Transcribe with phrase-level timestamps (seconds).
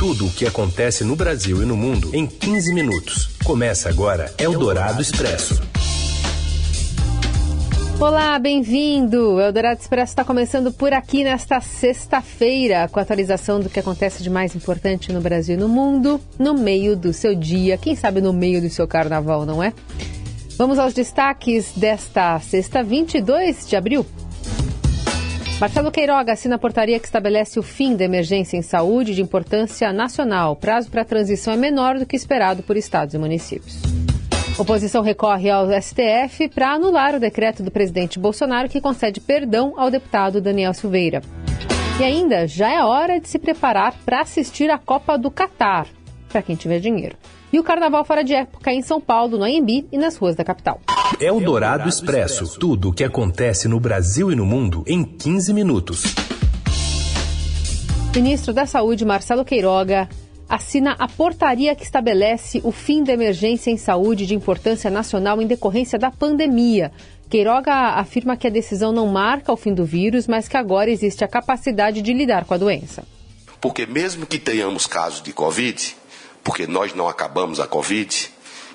[0.00, 3.36] Tudo o que acontece no Brasil e no mundo em 15 minutos.
[3.44, 5.60] Começa agora Eldorado Expresso.
[8.00, 9.38] Olá, bem-vindo!
[9.38, 14.30] Eldorado Expresso está começando por aqui nesta sexta-feira, com a atualização do que acontece de
[14.30, 18.32] mais importante no Brasil e no mundo, no meio do seu dia, quem sabe no
[18.32, 19.74] meio do seu carnaval, não é?
[20.56, 24.06] Vamos aos destaques desta sexta, 22 de abril.
[25.60, 29.92] Marcelo Queiroga assina a portaria que estabelece o fim da emergência em saúde de importância
[29.92, 30.56] nacional.
[30.56, 33.76] Prazo para a transição é menor do que esperado por estados e municípios.
[34.58, 39.90] Oposição recorre ao STF para anular o decreto do presidente Bolsonaro que concede perdão ao
[39.90, 41.20] deputado Daniel Silveira.
[42.00, 45.86] E ainda, já é hora de se preparar para assistir a Copa do Catar,
[46.30, 47.18] para quem tiver dinheiro
[47.52, 50.44] e o carnaval fora de época em São Paulo, no Anhembi e nas ruas da
[50.44, 50.80] capital.
[51.18, 52.58] É o Dourado Expresso.
[52.58, 56.02] Tudo o que acontece no Brasil e no mundo em 15 minutos.
[58.14, 60.08] Ministro da Saúde, Marcelo Queiroga,
[60.48, 65.46] assina a portaria que estabelece o fim da emergência em saúde de importância nacional em
[65.46, 66.92] decorrência da pandemia.
[67.28, 71.24] Queiroga afirma que a decisão não marca o fim do vírus, mas que agora existe
[71.24, 73.04] a capacidade de lidar com a doença.
[73.60, 75.96] Porque mesmo que tenhamos casos de Covid,
[76.42, 78.30] porque nós não acabamos a Covid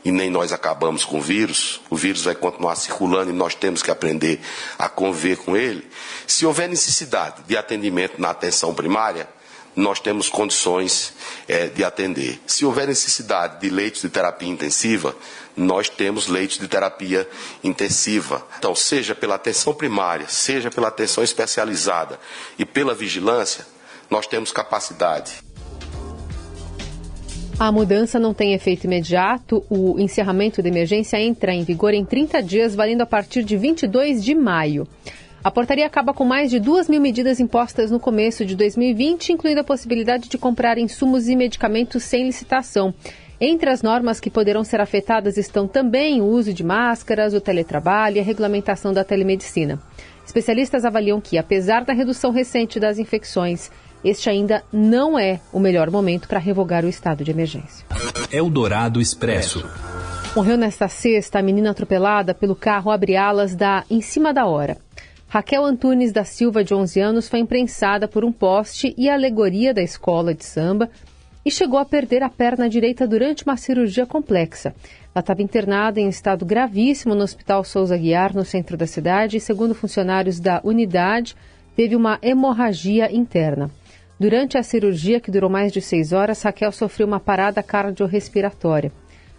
[0.06, 3.81] e nem nós acabamos com o vírus, o vírus vai continuar circulando e nós temos
[3.81, 4.39] que aprender
[4.78, 5.86] a conviver com ele.
[6.28, 9.28] Se houver necessidade de atendimento na atenção primária,
[9.76, 11.11] nós temos condições
[11.48, 12.39] é, de atender.
[12.45, 15.16] Se houver necessidade de leitos de terapia intensiva,
[15.58, 17.28] nós temos leitos de terapia
[17.64, 18.45] intensiva.
[18.59, 22.20] Então, seja pela atenção primária, seja pela atenção especializada
[22.59, 23.66] e pela vigilância,
[24.09, 25.44] nós temos capacidade.
[27.58, 29.64] A mudança não tem efeito imediato.
[29.70, 34.22] O encerramento da emergência entra em vigor em 30 dias, valendo a partir de 22
[34.22, 34.86] de maio.
[35.42, 39.61] A portaria acaba com mais de duas mil medidas impostas no começo de 2020, incluindo
[39.61, 42.94] a possibilidade de comprar insumos e medicamentos sem licitação.
[43.39, 48.17] Entre as normas que poderão ser afetadas estão também o uso de máscaras, o teletrabalho
[48.17, 49.80] e a regulamentação da telemedicina.
[50.26, 53.71] Especialistas avaliam que, apesar da redução recente das infecções
[54.05, 57.86] este ainda não é o melhor momento para revogar o estado de emergência.
[58.32, 59.67] Eldorado Expresso.
[60.36, 64.77] Morreu nesta sexta a menina atropelada pelo carro abre-alas da Em Cima da Hora.
[65.27, 69.82] Raquel Antunes da Silva, de 11 anos, foi imprensada por um poste e alegoria da
[69.82, 70.89] escola de samba
[71.44, 74.76] e chegou a perder a perna direita durante uma cirurgia complexa.
[75.14, 79.39] Ela estava internada em estado gravíssimo no Hospital Souza Guiar, no centro da cidade, e,
[79.39, 81.36] segundo funcionários da unidade,
[81.76, 83.71] teve uma hemorragia interna.
[84.17, 88.92] Durante a cirurgia, que durou mais de seis horas, Raquel sofreu uma parada cardiorrespiratória.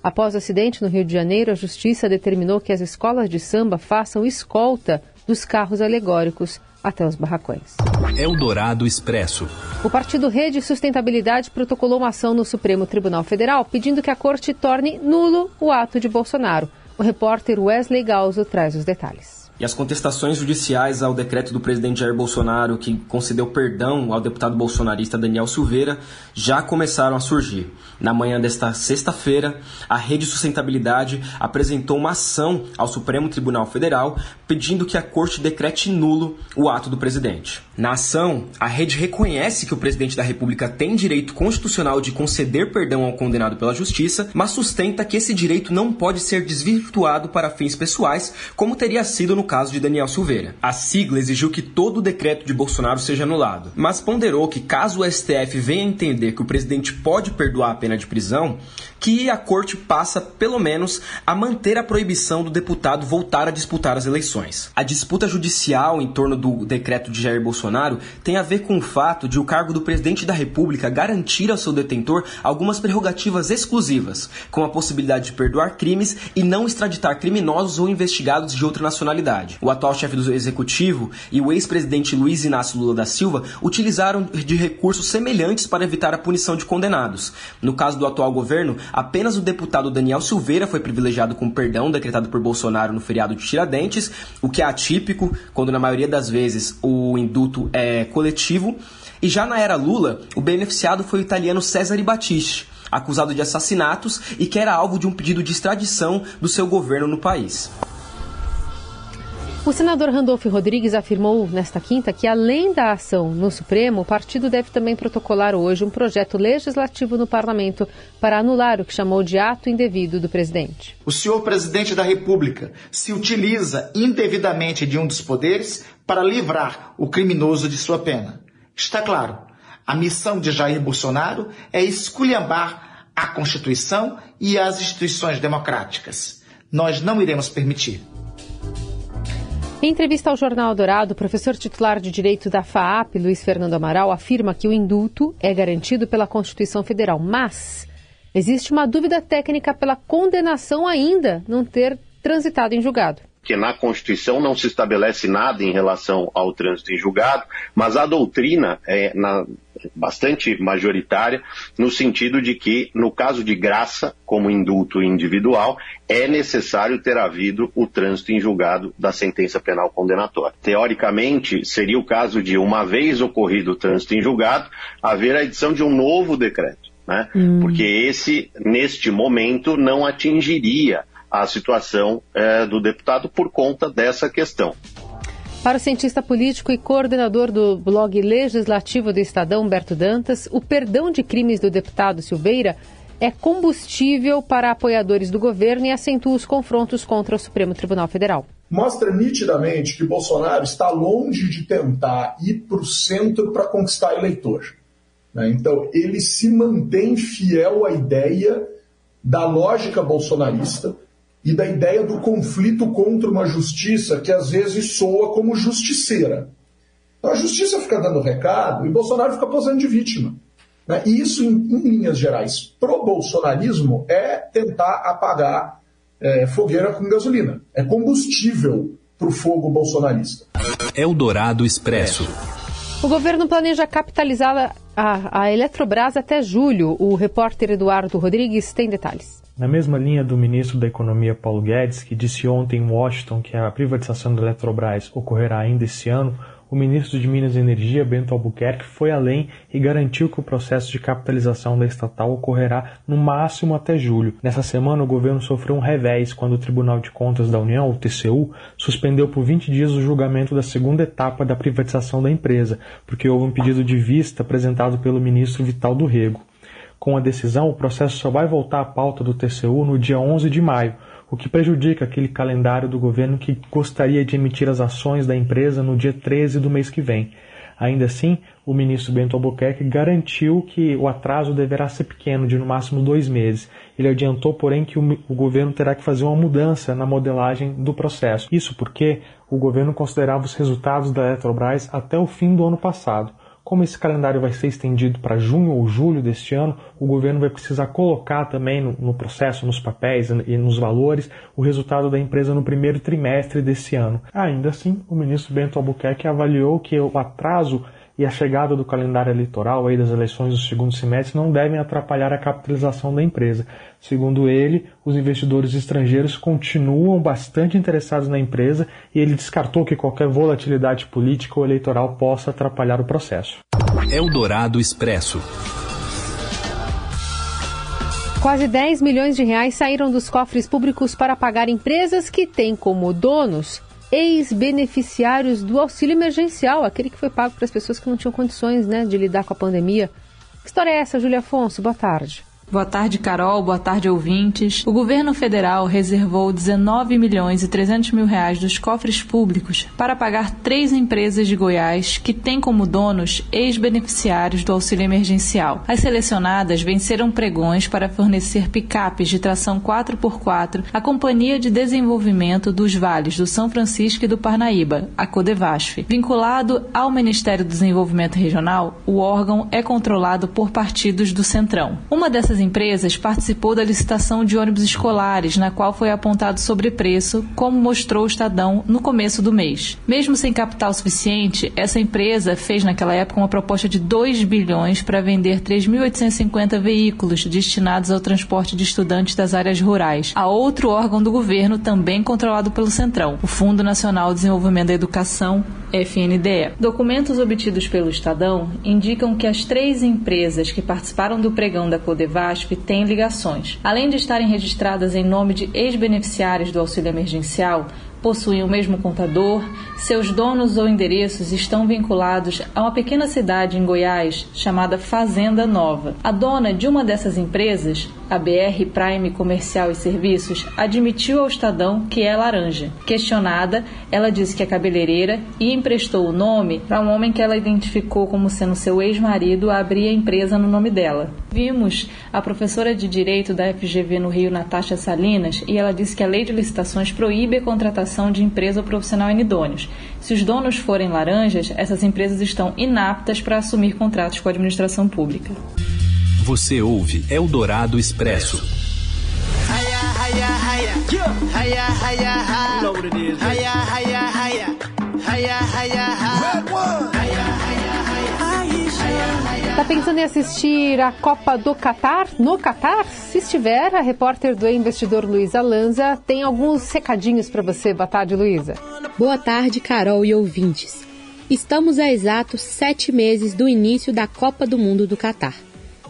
[0.03, 3.79] Após o acidente no Rio de Janeiro, a Justiça determinou que as escolas de samba
[3.79, 7.75] façam escolta dos carros alegóricos até os barracões.
[8.17, 9.49] Eldorado Expresso.
[9.83, 14.55] O Partido Rede Sustentabilidade protocolou uma ação no Supremo Tribunal Federal pedindo que a corte
[14.55, 16.69] torne nulo o ato de Bolsonaro.
[16.99, 19.46] O repórter Wesley Galzo traz os detalhes.
[19.59, 24.55] E as contestações judiciais ao decreto do presidente Jair Bolsonaro, que concedeu perdão ao deputado
[24.55, 25.99] bolsonarista Daniel Silveira,
[26.35, 27.73] já começaram a surgir.
[27.99, 29.59] Na manhã desta sexta-feira,
[29.89, 35.91] a Rede Sustentabilidade apresentou uma ação ao Supremo Tribunal Federal pedindo que a corte decrete
[35.91, 37.63] nulo o ato do presidente.
[37.77, 42.73] Na ação, a rede reconhece que o presidente da República tem direito constitucional de conceder
[42.73, 47.51] perdão ao condenado pela justiça, mas sustenta que esse direito não pode ser desvirtuado para
[47.51, 50.55] fins pessoais, como teria sido no caso de Daniel Silveira.
[50.61, 55.01] A sigla exigiu que todo o decreto de Bolsonaro seja anulado, mas ponderou que caso
[55.01, 58.59] o STF venha entender que o presidente pode perdoar a pena de prisão,
[58.99, 63.97] que a corte passa, pelo menos, a manter a proibição do deputado voltar a disputar
[63.97, 64.71] as eleições.
[64.75, 68.83] A disputa judicial em torno do decreto de Jair Bolsonaro tem a ver com o
[68.83, 74.29] fato de o cargo do presidente da República garantir ao seu detentor algumas prerrogativas exclusivas,
[74.51, 79.59] como a possibilidade de perdoar crimes e não extraditar criminosos ou investigados de outra nacionalidade.
[79.61, 84.57] O atual chefe do executivo e o ex-presidente Luiz Inácio Lula da Silva utilizaram de
[84.57, 87.33] recursos semelhantes para evitar a punição de condenados.
[87.61, 92.29] No caso do atual governo, apenas o deputado Daniel Silveira foi privilegiado com perdão decretado
[92.29, 94.11] por Bolsonaro no feriado de Tiradentes,
[94.41, 98.77] o que é atípico, quando na maioria das vezes o induto é coletivo.
[99.21, 104.21] E já na era Lula, o beneficiado foi o italiano Cesare Battisti, acusado de assassinatos
[104.39, 107.71] e que era alvo de um pedido de extradição do seu governo no país.
[109.67, 114.49] O senador Randolfo Rodrigues afirmou nesta quinta que, além da ação no Supremo, o partido
[114.49, 117.87] deve também protocolar hoje um projeto legislativo no parlamento
[118.21, 120.97] para anular o que chamou de ato indevido do presidente.
[121.05, 127.09] O senhor presidente da República se utiliza indevidamente de um dos poderes para livrar o
[127.09, 128.41] criminoso de sua pena.
[128.77, 129.37] Está claro.
[129.85, 136.45] A missão de Jair Bolsonaro é esculhambar a Constituição e as instituições democráticas.
[136.71, 138.01] Nós não iremos permitir.
[139.83, 144.11] Em entrevista ao Jornal Dourado, o professor titular de Direito da FAAP, Luiz Fernando Amaral,
[144.11, 147.87] afirma que o indulto é garantido pela Constituição Federal, mas
[148.35, 153.21] existe uma dúvida técnica pela condenação ainda não ter transitado em julgado.
[153.43, 157.45] Que na Constituição não se estabelece nada em relação ao trânsito em julgado,
[157.75, 159.45] mas a doutrina é na,
[159.95, 161.43] bastante majoritária
[161.79, 165.77] no sentido de que, no caso de graça, como indulto individual,
[166.09, 170.57] é necessário ter havido o trânsito em julgado da sentença penal condenatória.
[170.63, 174.71] Teoricamente, seria o caso de, uma vez ocorrido o trânsito em julgado,
[175.03, 176.91] haver a edição de um novo decreto.
[177.07, 177.29] Né?
[177.35, 177.61] Hum.
[177.61, 184.75] Porque esse, neste momento, não atingiria a situação é, do deputado por conta dessa questão.
[185.67, 191.11] Para o cientista político e coordenador do blog legislativo do Estadão, Humberto Dantas, o perdão
[191.11, 192.77] de crimes do deputado Silveira
[193.19, 198.47] é combustível para apoiadores do governo e acentua os confrontos contra o Supremo Tribunal Federal.
[198.71, 204.73] Mostra nitidamente que Bolsonaro está longe de tentar ir para o centro para conquistar eleitor.
[205.35, 205.49] Né?
[205.49, 208.69] Então, ele se mantém fiel à ideia
[209.21, 210.95] da lógica bolsonarista
[211.47, 216.51] e da ideia do conflito contra uma justiça que às vezes soa como justiceira.
[217.21, 220.35] Então a justiça fica dando recado e Bolsonaro fica posando de vítima.
[220.89, 221.03] Né?
[221.07, 225.81] E isso, em, em, linhas gerais, pro bolsonarismo é tentar apagar
[226.21, 227.63] é, fogueira com gasolina.
[227.73, 230.47] É combustível para o fogo bolsonarista.
[230.97, 232.27] Eldorado Expresso.
[233.05, 236.97] O governo planeja capitalizar a, a Eletrobras até julho.
[236.99, 239.46] O repórter Eduardo Rodrigues tem detalhes.
[239.59, 243.57] Na mesma linha do ministro da Economia Paulo Guedes, que disse ontem em Washington que
[243.57, 246.39] a privatização da Eletrobras ocorrerá ainda esse ano,
[246.71, 250.93] o ministro de Minas e Energia, Bento Albuquerque, foi além e garantiu que o processo
[250.93, 254.35] de capitalização da estatal ocorrerá no máximo até julho.
[254.43, 257.97] Nessa semana, o governo sofreu um revés quando o Tribunal de Contas da União, o
[257.97, 263.27] TCU, suspendeu por 20 dias o julgamento da segunda etapa da privatização da empresa, porque
[263.27, 266.43] houve um pedido de vista apresentado pelo ministro Vital do Rego.
[266.99, 270.49] Com a decisão, o processo só vai voltar à pauta do TCU no dia 11
[270.49, 270.95] de maio,
[271.31, 275.83] o que prejudica aquele calendário do governo que gostaria de emitir as ações da empresa
[275.83, 277.33] no dia 13 do mês que vem.
[277.79, 282.65] Ainda assim, o ministro Bento Albuquerque garantiu que o atraso deverá ser pequeno, de no
[282.65, 283.71] máximo dois meses.
[283.99, 288.49] Ele adiantou, porém, que o, governo terá que fazer uma mudança na modelagem do processo.
[288.51, 293.31] Isso porque o governo considerava os resultados da Eletrobras até o fim do ano passado.
[293.67, 297.51] Como esse calendário vai ser estendido para junho ou julho deste ano, o governo vai
[297.51, 302.55] precisar colocar também no, no, processo, nos papéis e nos valores, o resultado da empresa
[302.55, 304.23] no primeiro trimestre desse ano.
[304.33, 307.85] Ainda assim, o ministro Bento Albuquerque avaliou que o atraso
[308.19, 312.33] e a chegada do calendário eleitoral aí das eleições do segundo semestre não devem atrapalhar
[312.33, 313.67] a capitalização da empresa.
[314.01, 320.29] Segundo ele, os investidores estrangeiros continuam bastante interessados na empresa e ele descartou que qualquer
[320.29, 323.59] volatilidade política ou eleitoral possa atrapalhar o processo.
[324.11, 325.41] Eldorado Expresso.
[328.41, 333.13] Quase 10 milhões de reais saíram dos cofres públicos para pagar empresas que têm como
[333.13, 338.33] donos ex-beneficiários do auxílio emergencial, aquele que foi pago para as pessoas que não tinham
[338.33, 340.11] condições né, de lidar com a pandemia.
[340.63, 341.83] Que história é essa, Júlia Afonso?
[341.83, 342.45] Boa tarde.
[342.69, 343.63] Boa tarde, Carol.
[343.63, 344.85] Boa tarde, ouvintes.
[344.85, 350.51] O governo federal reservou 19 milhões e 300 mil reais dos cofres públicos para pagar
[350.51, 355.85] três empresas de Goiás que têm como donos ex-beneficiários do auxílio emergencial.
[355.87, 362.93] As selecionadas venceram pregões para fornecer picapes de tração 4x4 à Companhia de Desenvolvimento dos
[362.97, 366.05] Vales do São Francisco e do Parnaíba, a Codevasf.
[366.09, 371.99] Vinculado ao Ministério do Desenvolvimento Regional, o órgão é controlado por partidos do Centrão.
[372.11, 377.45] Uma dessas dessas empresas participou da licitação de ônibus escolares, na qual foi apontado sobrepreço,
[377.55, 379.99] como mostrou o Estadão no começo do mês.
[380.07, 385.21] Mesmo sem capital suficiente, essa empresa fez naquela época uma proposta de 2 bilhões para
[385.21, 391.31] vender 3.850 veículos destinados ao transporte de estudantes das áreas rurais, a outro órgão do
[391.31, 396.73] governo também controlado pelo Centrão, o Fundo Nacional de Desenvolvimento da Educação, FNDE.
[396.79, 402.37] Documentos obtidos pelo Estadão indicam que as três empresas que participaram do pregão da Codevasf
[402.37, 403.79] VASP têm ligações.
[403.83, 407.87] Além de estarem registradas em nome de ex-beneficiários do auxílio emergencial,
[408.23, 409.63] possuem o mesmo contador,
[409.97, 416.15] seus donos ou endereços estão vinculados a uma pequena cidade em Goiás chamada Fazenda Nova.
[416.25, 422.07] A dona de uma dessas empresas, a BR Prime Comercial e Serviços, admitiu ao Estadão
[422.07, 422.91] que é laranja.
[423.07, 427.57] Questionada, ela disse que é cabeleireira e emprestou o nome para um homem que ela
[427.57, 431.31] identificou como sendo seu ex-marido a abrir a empresa no nome dela.
[431.51, 436.23] Vimos a professora de Direito da FGV no Rio, Natasha Salinas, e ela disse que
[436.23, 439.89] a lei de licitações proíbe a contratação de empresa ou profissional inidôneos.
[440.21, 445.09] Se os donos forem laranjas, essas empresas estão inaptas para assumir contratos com a administração
[445.09, 445.55] pública.
[446.47, 448.63] Você ouve Eldorado Expresso.
[459.75, 462.29] Tá pensando em assistir a Copa do Catar?
[462.39, 463.05] No Catar?
[463.07, 467.93] Se estiver, a repórter do investidor Luísa Lanza tem alguns recadinhos para você.
[467.93, 468.75] Boa tarde, Luísa.
[469.19, 471.05] Boa tarde, Carol e ouvintes.
[471.51, 475.66] Estamos a exatos sete meses do início da Copa do Mundo do Catar.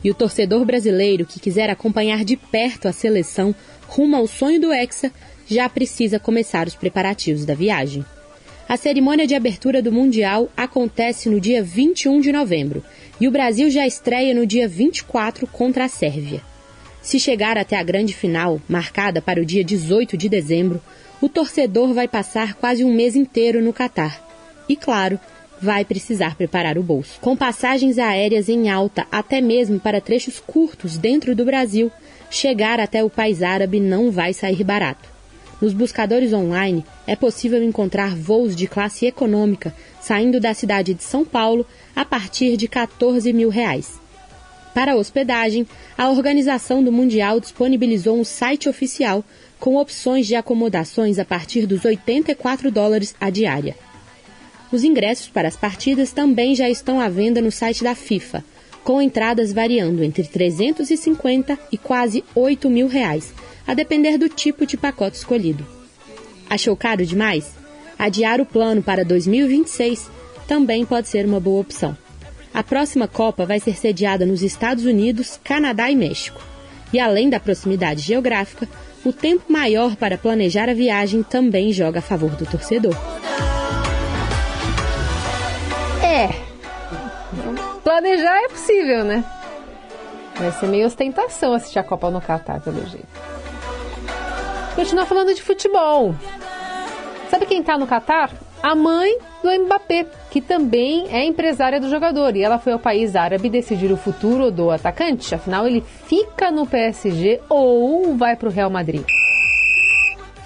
[0.07, 3.53] E o torcedor brasileiro que quiser acompanhar de perto a seleção
[3.89, 5.11] rumo ao sonho do Hexa
[5.49, 8.07] já precisa começar os preparativos da viagem.
[8.69, 12.85] A cerimônia de abertura do Mundial acontece no dia 21 de novembro
[13.21, 16.41] e o Brasil já estreia no dia 24 contra a Sérvia.
[17.03, 20.81] Se chegar até a grande final, marcada para o dia 18 de dezembro,
[21.21, 24.25] o torcedor vai passar quase um mês inteiro no Catar.
[24.69, 25.19] E claro,
[25.61, 27.19] vai precisar preparar o bolso.
[27.21, 31.91] Com passagens aéreas em alta, até mesmo para trechos curtos dentro do Brasil,
[32.31, 35.09] chegar até o país árabe não vai sair barato.
[35.61, 41.25] Nos buscadores online é possível encontrar voos de classe econômica saindo da cidade de São
[41.25, 43.99] Paulo a partir de 14 mil reais.
[44.75, 49.25] Para a hospedagem, a organização do Mundial disponibilizou um site oficial
[49.59, 53.75] com opções de acomodações a partir dos 84 dólares a diária.
[54.73, 58.45] Os ingressos para as partidas também já estão à venda no site da FIFA,
[58.83, 63.33] com entradas variando entre 350 e quase 8 mil reais,
[63.67, 65.67] a depender do tipo de pacote escolhido.
[66.49, 67.53] Achou caro demais?
[67.99, 70.11] Adiar o plano para 2026
[70.47, 71.97] também pode ser uma boa opção.
[72.55, 76.41] A próxima Copa vai ser sediada nos Estados Unidos, Canadá e México.
[76.93, 78.69] E além da proximidade geográfica,
[79.05, 82.97] o tempo maior para planejar a viagem também joga a favor do torcedor.
[87.97, 89.25] Planejar é possível, né?
[90.35, 93.09] Vai ser meio ostentação assistir a Copa no Catar, pelo jeito.
[94.75, 96.15] Continuar falando de futebol.
[97.31, 98.31] Sabe quem tá no Catar?
[98.63, 102.37] A mãe do Mbappé, que também é empresária do jogador.
[102.37, 105.35] E ela foi ao país árabe decidir o futuro do atacante.
[105.35, 109.07] Afinal, ele fica no PSG ou vai para o Real Madrid.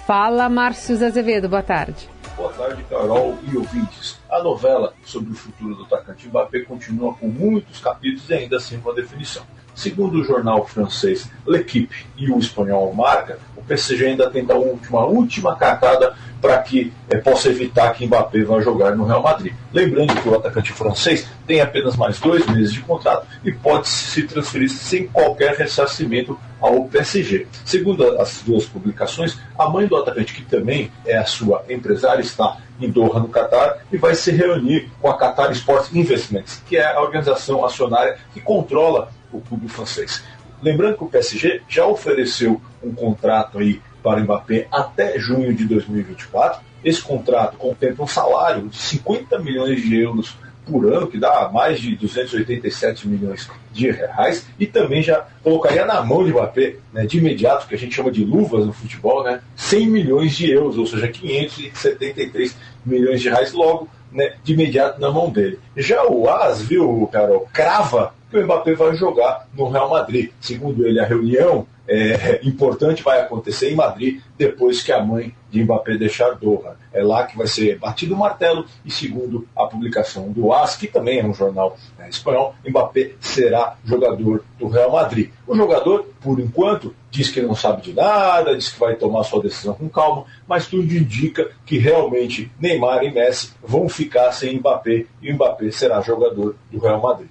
[0.07, 1.49] Fala, Márcio Azevedo.
[1.49, 2.09] Boa tarde.
[2.41, 4.17] Boa tarde, Carol e ouvintes.
[4.27, 8.79] A novela sobre o futuro do atacante Mbappé continua com muitos capítulos e ainda sem
[8.79, 9.45] uma definição.
[9.75, 15.55] Segundo o jornal francês L'Equipe e o espanhol Marca, o PSG ainda tenta uma última
[15.55, 19.53] cartada para que é, possa evitar que Mbappé vá jogar no Real Madrid.
[19.71, 24.23] Lembrando que o atacante francês tem apenas mais dois meses de contrato e pode se
[24.23, 27.47] transferir sem qualquer ressarcimento ao PSG.
[27.63, 32.57] Segundo as duas publicações, a mãe do atacante, que também é a sua empresária, está
[32.79, 36.91] em Doha, no Catar, e vai se reunir com a Qatar Sports Investments, que é
[36.91, 40.23] a organização acionária que controla o clube francês.
[40.61, 45.65] Lembrando que o PSG já ofereceu um contrato aí para o Mbappé até junho de
[45.65, 46.61] 2024.
[46.83, 50.35] Esse contrato contempla um salário de 50 milhões de euros
[50.65, 56.01] por ano, que dá mais de 287 milhões de reais, e também já colocaria na
[56.03, 59.41] mão de Mbappé, né, de imediato, que a gente chama de luvas no futebol, né,
[59.55, 65.11] 100 milhões de euros, ou seja, 573 milhões de reais logo, né, de imediato na
[65.11, 65.59] mão dele.
[65.75, 70.31] Já o AS, viu, Carol, crava que o Mbappé vai jogar no Real Madrid.
[70.39, 75.61] Segundo ele, a reunião é, importante vai acontecer em Madrid depois que a mãe de
[75.61, 76.77] Mbappé deixar Doha.
[76.93, 80.87] É lá que vai ser batido o martelo e segundo a publicação do AS, que
[80.87, 85.31] também é um jornal né, espanhol, Mbappé será jogador do Real Madrid.
[85.45, 89.41] O jogador, por enquanto, diz que não sabe de nada, diz que vai tomar sua
[89.41, 95.05] decisão com calma, mas tudo indica que realmente Neymar e Messi vão ficar sem Mbappé
[95.21, 97.29] e Mbappé será jogador do Real Madrid.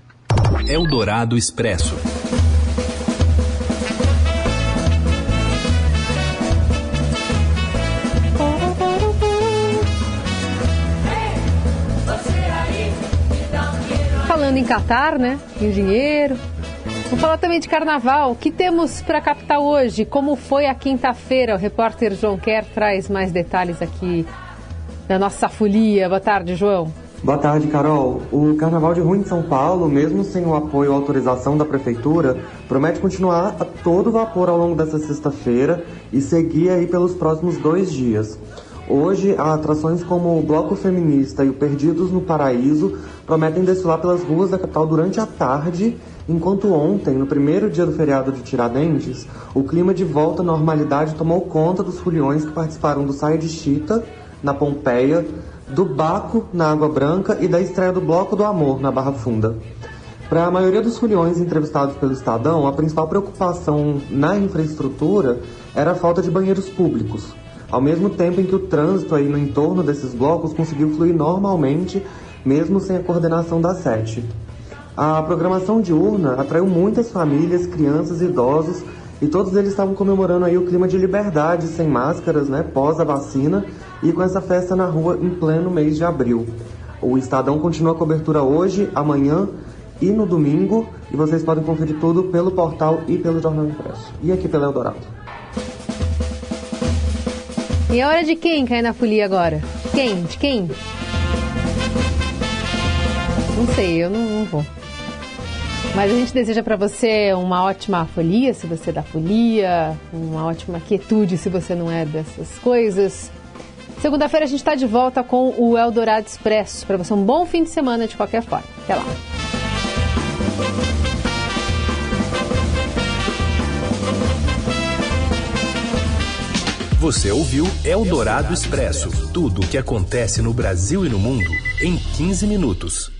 [0.69, 1.95] Eldorado Expresso.
[14.26, 15.38] Falando em Catar, né?
[15.61, 16.37] Em dinheiro.
[17.05, 18.33] Vamos falar também de carnaval.
[18.33, 20.05] O que temos para a capital hoje?
[20.05, 21.55] Como foi a quinta-feira?
[21.55, 24.25] O repórter João Quer traz mais detalhes aqui
[25.09, 26.09] da nossa folia.
[26.09, 26.93] Boa tarde, João.
[27.22, 28.22] Boa tarde, Carol.
[28.32, 32.38] O Carnaval de Rua em São Paulo, mesmo sem o apoio ou autorização da Prefeitura,
[32.66, 37.92] promete continuar a todo vapor ao longo dessa sexta-feira e seguir aí pelos próximos dois
[37.92, 38.38] dias.
[38.88, 42.96] Hoje, atrações como o Bloco Feminista e o Perdidos no Paraíso
[43.26, 47.92] prometem desfilar pelas ruas da capital durante a tarde, enquanto ontem, no primeiro dia do
[47.92, 53.04] feriado de Tiradentes, o clima de volta à normalidade tomou conta dos foliões que participaram
[53.04, 54.02] do Saia de Chita,
[54.42, 55.26] na Pompeia,
[55.72, 59.56] do Baco, na Água Branca e da estreia do Bloco do Amor, na Barra Funda.
[60.28, 65.40] Para a maioria dos foliões entrevistados pelo Estadão, a principal preocupação na infraestrutura
[65.74, 67.34] era a falta de banheiros públicos
[67.70, 72.04] ao mesmo tempo em que o trânsito aí no entorno desses blocos conseguiu fluir normalmente,
[72.44, 74.24] mesmo sem a coordenação da sete.
[74.96, 78.82] A programação diurna atraiu muitas famílias, crianças e idosos,
[79.22, 83.04] e todos eles estavam comemorando aí o clima de liberdade, sem máscaras, né, pós a
[83.04, 83.64] vacina,
[84.02, 86.47] e com essa festa na rua em pleno mês de abril.
[87.02, 89.49] O Estadão continua a cobertura hoje, amanhã
[90.00, 94.12] e no domingo, e vocês podem conferir tudo pelo portal e pelo Jornal Impresso.
[94.23, 94.99] E aqui pelo Eldorado.
[97.90, 99.61] E é hora de quem cair na folia agora?
[99.92, 100.23] Quem?
[100.23, 100.71] De quem?
[103.57, 104.64] Não sei, eu não, não vou.
[105.95, 110.47] Mas a gente deseja para você uma ótima folia, se você é da folia, uma
[110.47, 113.30] ótima quietude, se você não é dessas coisas.
[114.00, 116.87] Segunda-feira a gente está de volta com o Eldorado Expresso.
[116.87, 118.64] Para você, um bom fim de semana de qualquer forma.
[118.85, 119.04] Até lá.
[126.99, 131.50] Você ouviu Eldorado Expresso tudo o que acontece no Brasil e no mundo
[131.83, 133.19] em 15 minutos.